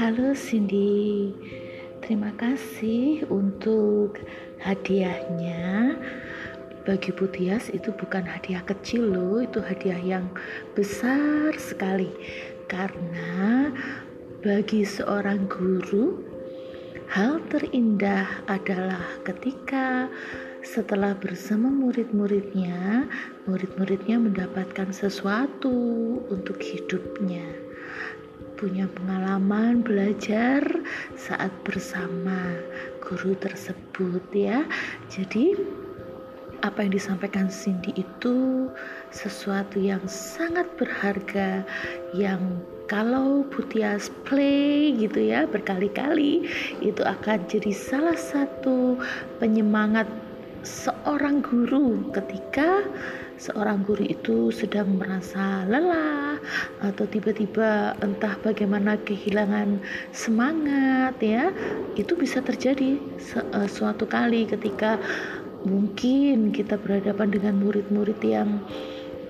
Halo 0.00 0.32
Cindy, 0.32 1.36
terima 2.00 2.32
kasih 2.40 3.28
untuk 3.28 4.16
hadiahnya. 4.64 6.00
Bagi 6.88 7.12
Putias 7.12 7.68
itu 7.68 7.92
bukan 7.92 8.24
hadiah 8.24 8.64
kecil 8.64 9.12
loh, 9.12 9.44
itu 9.44 9.60
hadiah 9.60 10.00
yang 10.00 10.32
besar 10.72 11.52
sekali. 11.60 12.08
Karena 12.64 13.68
bagi 14.40 14.88
seorang 14.88 15.44
guru, 15.52 16.24
hal 17.12 17.44
terindah 17.52 18.48
adalah 18.48 19.04
ketika 19.28 20.08
setelah 20.62 21.14
bersama 21.18 21.70
murid-muridnya, 21.70 23.06
murid-muridnya 23.46 24.18
mendapatkan 24.18 24.90
sesuatu 24.90 25.72
untuk 26.28 26.58
hidupnya 26.60 27.68
punya 28.58 28.90
pengalaman 28.90 29.86
belajar 29.86 30.66
saat 31.14 31.54
bersama 31.62 32.58
guru 32.98 33.38
tersebut 33.38 34.26
ya. 34.34 34.66
Jadi 35.06 35.54
apa 36.66 36.82
yang 36.82 36.90
disampaikan 36.90 37.46
Cindy 37.46 37.94
itu 37.94 38.66
sesuatu 39.14 39.78
yang 39.78 40.02
sangat 40.10 40.66
berharga 40.74 41.62
yang 42.18 42.42
kalau 42.90 43.46
Butias 43.46 44.10
play 44.26 44.90
gitu 44.98 45.22
ya 45.30 45.46
berkali-kali 45.46 46.50
itu 46.82 47.02
akan 47.06 47.46
jadi 47.46 47.70
salah 47.70 48.18
satu 48.18 48.98
penyemangat 49.38 50.10
seorang 50.68 51.40
guru 51.40 52.12
ketika 52.12 52.84
seorang 53.40 53.86
guru 53.88 54.04
itu 54.04 54.52
sedang 54.52 55.00
merasa 55.00 55.64
lelah 55.64 56.36
atau 56.84 57.08
tiba-tiba 57.08 57.96
entah 58.04 58.36
bagaimana 58.44 59.00
kehilangan 59.06 59.80
semangat 60.12 61.16
ya 61.24 61.48
itu 61.96 62.12
bisa 62.18 62.44
terjadi 62.44 63.00
uh, 63.56 63.64
suatu 63.70 64.04
kali 64.04 64.44
ketika 64.44 65.00
mungkin 65.64 66.52
kita 66.52 66.76
berhadapan 66.76 67.32
dengan 67.32 67.54
murid-murid 67.62 68.20
yang 68.20 68.60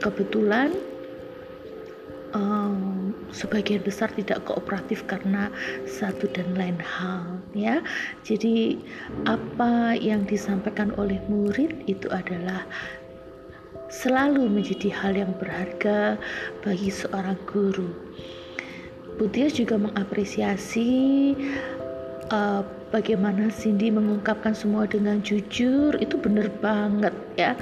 kebetulan 0.03 0.75
um, 2.33 3.13
sebagian 3.33 3.85
besar 3.85 4.11
tidak 4.13 4.45
kooperatif 4.49 5.05
karena 5.09 5.53
satu 5.87 6.29
dan 6.33 6.53
lain 6.57 6.81
hal 6.81 7.41
ya 7.53 7.81
jadi 8.25 8.81
apa 9.29 9.97
yang 10.01 10.25
disampaikan 10.25 10.93
oleh 10.97 11.21
murid 11.29 11.85
itu 11.89 12.09
adalah 12.09 12.65
selalu 13.89 14.49
menjadi 14.53 14.93
hal 14.93 15.17
yang 15.17 15.33
berharga 15.41 16.21
bagi 16.61 16.93
seorang 16.93 17.37
guru. 17.49 17.89
Butias 19.19 19.57
juga 19.59 19.81
mengapresiasi 19.81 20.91
uh, 22.31 22.63
bagaimana 22.95 23.51
Cindy 23.51 23.91
mengungkapkan 23.91 24.55
semua 24.55 24.87
dengan 24.87 25.19
jujur 25.25 25.97
itu 25.99 26.15
benar 26.21 26.53
banget 26.63 27.15
ya. 27.35 27.53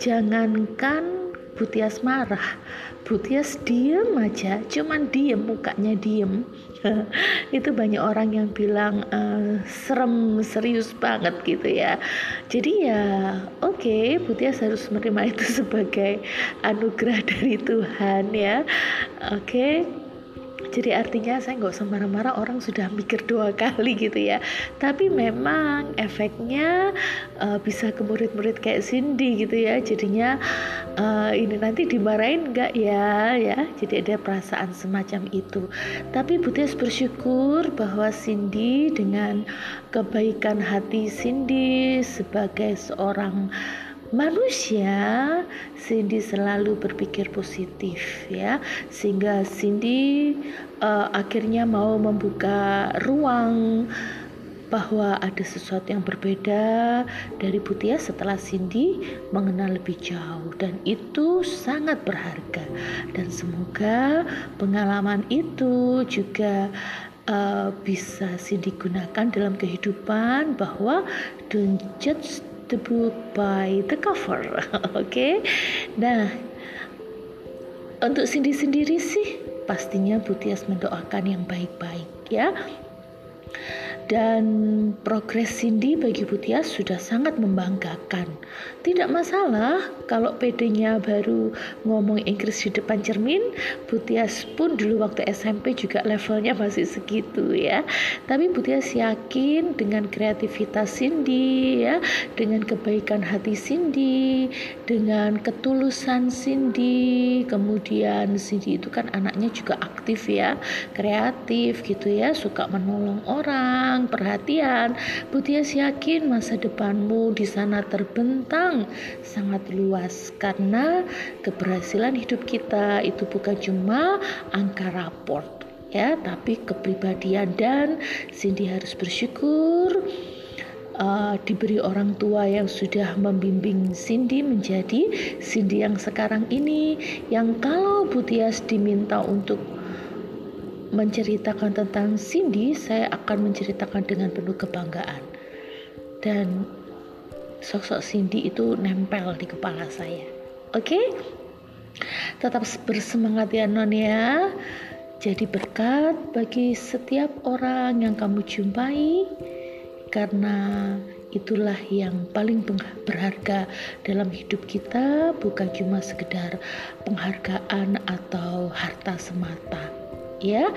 Jangankan 0.00 1.21
Butias 1.52 2.00
marah. 2.00 2.56
Butias 3.02 3.58
diem 3.66 4.14
aja 4.16 4.62
cuman 4.72 5.10
diem 5.12 5.36
mukanya 5.36 5.92
diem. 5.98 6.48
Itu 7.56 7.74
banyak 7.74 8.00
orang 8.00 8.32
yang 8.32 8.48
bilang 8.50 9.04
uh, 9.12 9.60
serem 9.68 10.40
serius 10.40 10.96
banget 10.96 11.34
gitu 11.44 11.68
ya. 11.68 12.00
Jadi 12.48 12.88
ya 12.88 13.02
oke 13.60 13.78
okay, 13.78 14.16
Butias 14.16 14.64
harus 14.64 14.88
menerima 14.88 15.36
itu 15.36 15.44
sebagai 15.62 16.24
anugerah 16.64 17.20
dari 17.26 17.60
Tuhan 17.60 18.32
ya. 18.32 18.64
Oke. 19.30 19.46
okay 19.86 20.01
jadi 20.72 21.04
artinya 21.04 21.36
saya 21.36 21.60
nggak 21.60 21.76
usah 21.76 21.84
marah-marah 21.84 22.34
orang 22.40 22.58
sudah 22.64 22.88
mikir 22.88 23.20
dua 23.28 23.52
kali 23.60 23.92
gitu 23.94 24.16
ya. 24.16 24.40
Tapi 24.80 25.12
memang 25.12 25.92
efeknya 26.00 26.96
uh, 27.38 27.60
bisa 27.60 27.92
ke 27.92 28.00
murid-murid 28.00 28.58
kayak 28.64 28.80
Cindy 28.80 29.44
gitu 29.44 29.52
ya. 29.52 29.78
Jadinya 29.84 30.40
uh, 30.96 31.30
ini 31.36 31.60
nanti 31.60 31.84
dimarahin 31.84 32.56
nggak 32.56 32.72
ya 32.72 33.36
ya. 33.36 33.68
Jadi 33.76 34.00
ada 34.00 34.16
perasaan 34.16 34.72
semacam 34.72 35.28
itu. 35.36 35.68
Tapi 36.16 36.40
Butias 36.40 36.72
bersyukur 36.72 37.68
bahwa 37.76 38.08
Cindy 38.08 38.88
dengan 38.88 39.44
kebaikan 39.92 40.56
hati 40.56 41.12
Cindy 41.12 42.00
sebagai 42.00 42.80
seorang 42.80 43.52
manusia 44.12 45.42
Cindy 45.80 46.20
selalu 46.20 46.76
berpikir 46.78 47.32
positif 47.32 48.28
ya. 48.28 48.60
Sehingga 48.92 49.42
Cindy 49.42 50.36
uh, 50.84 51.08
akhirnya 51.10 51.64
mau 51.64 51.96
membuka 51.96 52.92
ruang 53.02 53.88
bahwa 54.72 55.20
ada 55.20 55.44
sesuatu 55.44 55.92
yang 55.92 56.00
berbeda 56.00 57.04
dari 57.36 57.60
Butia 57.60 58.00
setelah 58.00 58.40
Cindy 58.40 59.04
mengenal 59.28 59.76
lebih 59.76 60.00
jauh. 60.00 60.48
Dan 60.56 60.80
itu 60.88 61.44
sangat 61.44 62.00
berharga. 62.08 62.64
Dan 63.12 63.28
semoga 63.28 64.24
pengalaman 64.56 65.28
itu 65.28 66.08
juga 66.08 66.72
uh, 67.28 67.68
bisa 67.84 68.32
Cindy 68.40 68.72
gunakan 68.72 69.28
dalam 69.28 69.60
kehidupan 69.60 70.56
bahwa 70.56 71.04
don't 71.52 71.84
judge 72.00 72.40
the 72.72 72.80
book 72.80 73.12
by 73.36 73.84
the 73.92 74.00
cover. 74.00 74.64
Oke. 74.96 74.96
okay? 75.04 75.44
Nah, 76.00 76.32
untuk 78.00 78.24
Cindy 78.24 78.56
sendiri 78.56 78.96
sih 78.96 79.36
pastinya 79.68 80.16
Butias 80.18 80.64
mendoakan 80.66 81.24
yang 81.28 81.42
baik-baik 81.44 82.08
ya 82.32 82.50
dan 84.10 84.44
progres 85.06 85.62
Cindy 85.62 85.94
bagi 85.94 86.26
Butias 86.26 86.72
sudah 86.72 86.98
sangat 86.98 87.38
membanggakan. 87.38 88.26
Tidak 88.82 89.06
masalah 89.06 89.78
kalau 90.10 90.34
PD-nya 90.36 90.98
baru 90.98 91.54
ngomong 91.86 92.26
Inggris 92.26 92.66
di 92.66 92.74
depan 92.74 92.98
cermin, 93.04 93.54
Butias 93.86 94.42
pun 94.58 94.74
dulu 94.74 95.06
waktu 95.06 95.22
SMP 95.30 95.76
juga 95.78 96.02
levelnya 96.02 96.56
masih 96.56 96.88
segitu 96.88 97.54
ya. 97.54 97.86
Tapi 98.26 98.50
Butias 98.50 98.90
yakin 98.96 99.78
dengan 99.78 100.10
kreativitas 100.10 100.98
Cindy 100.98 101.86
ya, 101.86 102.02
dengan 102.34 102.66
kebaikan 102.66 103.22
hati 103.22 103.54
Cindy, 103.54 104.50
dengan 104.88 105.38
ketulusan 105.38 106.32
Cindy, 106.32 107.46
kemudian 107.46 108.34
Cindy 108.40 108.80
itu 108.80 108.90
kan 108.90 109.06
anaknya 109.14 109.52
juga 109.54 109.78
aktif 109.78 110.26
ya, 110.26 110.58
kreatif 110.96 111.86
gitu 111.86 112.10
ya, 112.10 112.34
suka 112.34 112.66
menolong 112.66 113.22
orang 113.30 113.91
sayang, 113.92 114.08
perhatian. 114.08 114.96
Butias 115.28 115.76
yakin 115.76 116.32
masa 116.32 116.56
depanmu 116.56 117.36
di 117.36 117.44
sana 117.44 117.84
terbentang 117.84 118.88
sangat 119.20 119.68
luas 119.68 120.32
karena 120.40 121.04
keberhasilan 121.44 122.16
hidup 122.16 122.48
kita 122.48 123.04
itu 123.04 123.28
bukan 123.28 123.52
cuma 123.60 124.16
angka 124.56 124.88
raport 124.96 125.68
ya, 125.92 126.16
tapi 126.24 126.56
kepribadian 126.64 127.52
dan 127.60 128.00
Cindy 128.32 128.64
harus 128.64 128.96
bersyukur 128.96 129.92
uh, 130.96 131.36
diberi 131.44 131.76
orang 131.76 132.16
tua 132.16 132.48
yang 132.48 132.72
sudah 132.72 133.12
membimbing 133.20 133.92
Cindy 133.92 134.40
menjadi 134.40 135.36
Cindy 135.44 135.84
yang 135.84 136.00
sekarang 136.00 136.48
ini 136.48 136.96
yang 137.28 137.60
kalau 137.60 138.08
Butias 138.08 138.64
diminta 138.64 139.20
untuk 139.20 139.60
menceritakan 140.92 141.72
tentang 141.72 142.20
Cindy, 142.20 142.76
saya 142.76 143.08
akan 143.08 143.50
menceritakan 143.50 144.04
dengan 144.04 144.28
penuh 144.28 144.52
kebanggaan. 144.52 145.24
Dan 146.20 146.68
sosok 147.64 148.04
Cindy 148.04 148.44
itu 148.46 148.76
nempel 148.76 149.32
di 149.40 149.48
kepala 149.48 149.88
saya. 149.88 150.28
Oke? 150.76 150.92
Okay? 150.92 151.06
Tetap 152.44 152.62
bersemangat 152.84 153.50
ya 153.56 153.64
non 153.64 153.90
ya. 153.90 154.52
Jadi 155.22 155.48
berkat 155.48 156.34
bagi 156.34 156.74
setiap 156.74 157.30
orang 157.46 158.02
yang 158.02 158.14
kamu 158.18 158.42
jumpai 158.42 159.24
karena 160.10 160.98
itulah 161.30 161.78
yang 161.88 162.26
paling 162.34 162.60
berharga 163.06 163.64
dalam 164.02 164.28
hidup 164.28 164.66
kita 164.66 165.32
bukan 165.38 165.70
cuma 165.72 166.02
sekedar 166.02 166.58
penghargaan 167.06 168.02
atau 168.04 168.68
harta 168.74 169.14
semata 169.16 170.01
ya. 170.42 170.74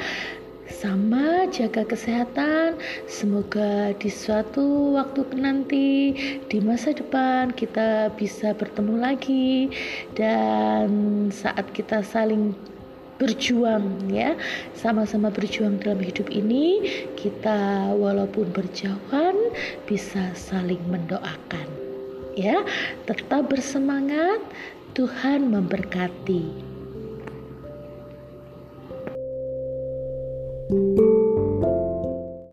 Sama 0.66 1.46
jaga 1.54 1.86
kesehatan. 1.86 2.82
Semoga 3.06 3.94
di 3.98 4.10
suatu 4.10 4.98
waktu 4.98 5.22
nanti 5.38 6.14
di 6.50 6.58
masa 6.58 6.90
depan 6.94 7.54
kita 7.54 8.10
bisa 8.18 8.54
bertemu 8.58 8.96
lagi 8.98 9.70
dan 10.18 10.90
saat 11.30 11.70
kita 11.74 12.02
saling 12.02 12.58
berjuang 13.22 14.10
ya. 14.10 14.34
Sama-sama 14.74 15.30
berjuang 15.30 15.80
dalam 15.80 16.02
hidup 16.02 16.34
ini 16.34 16.82
kita 17.14 17.94
walaupun 17.94 18.50
berjauhan 18.52 19.38
bisa 19.86 20.34
saling 20.34 20.82
mendoakan 20.90 21.68
ya. 22.34 22.62
Tetap 23.06 23.54
bersemangat 23.54 24.42
Tuhan 24.98 25.54
memberkati. 25.54 26.75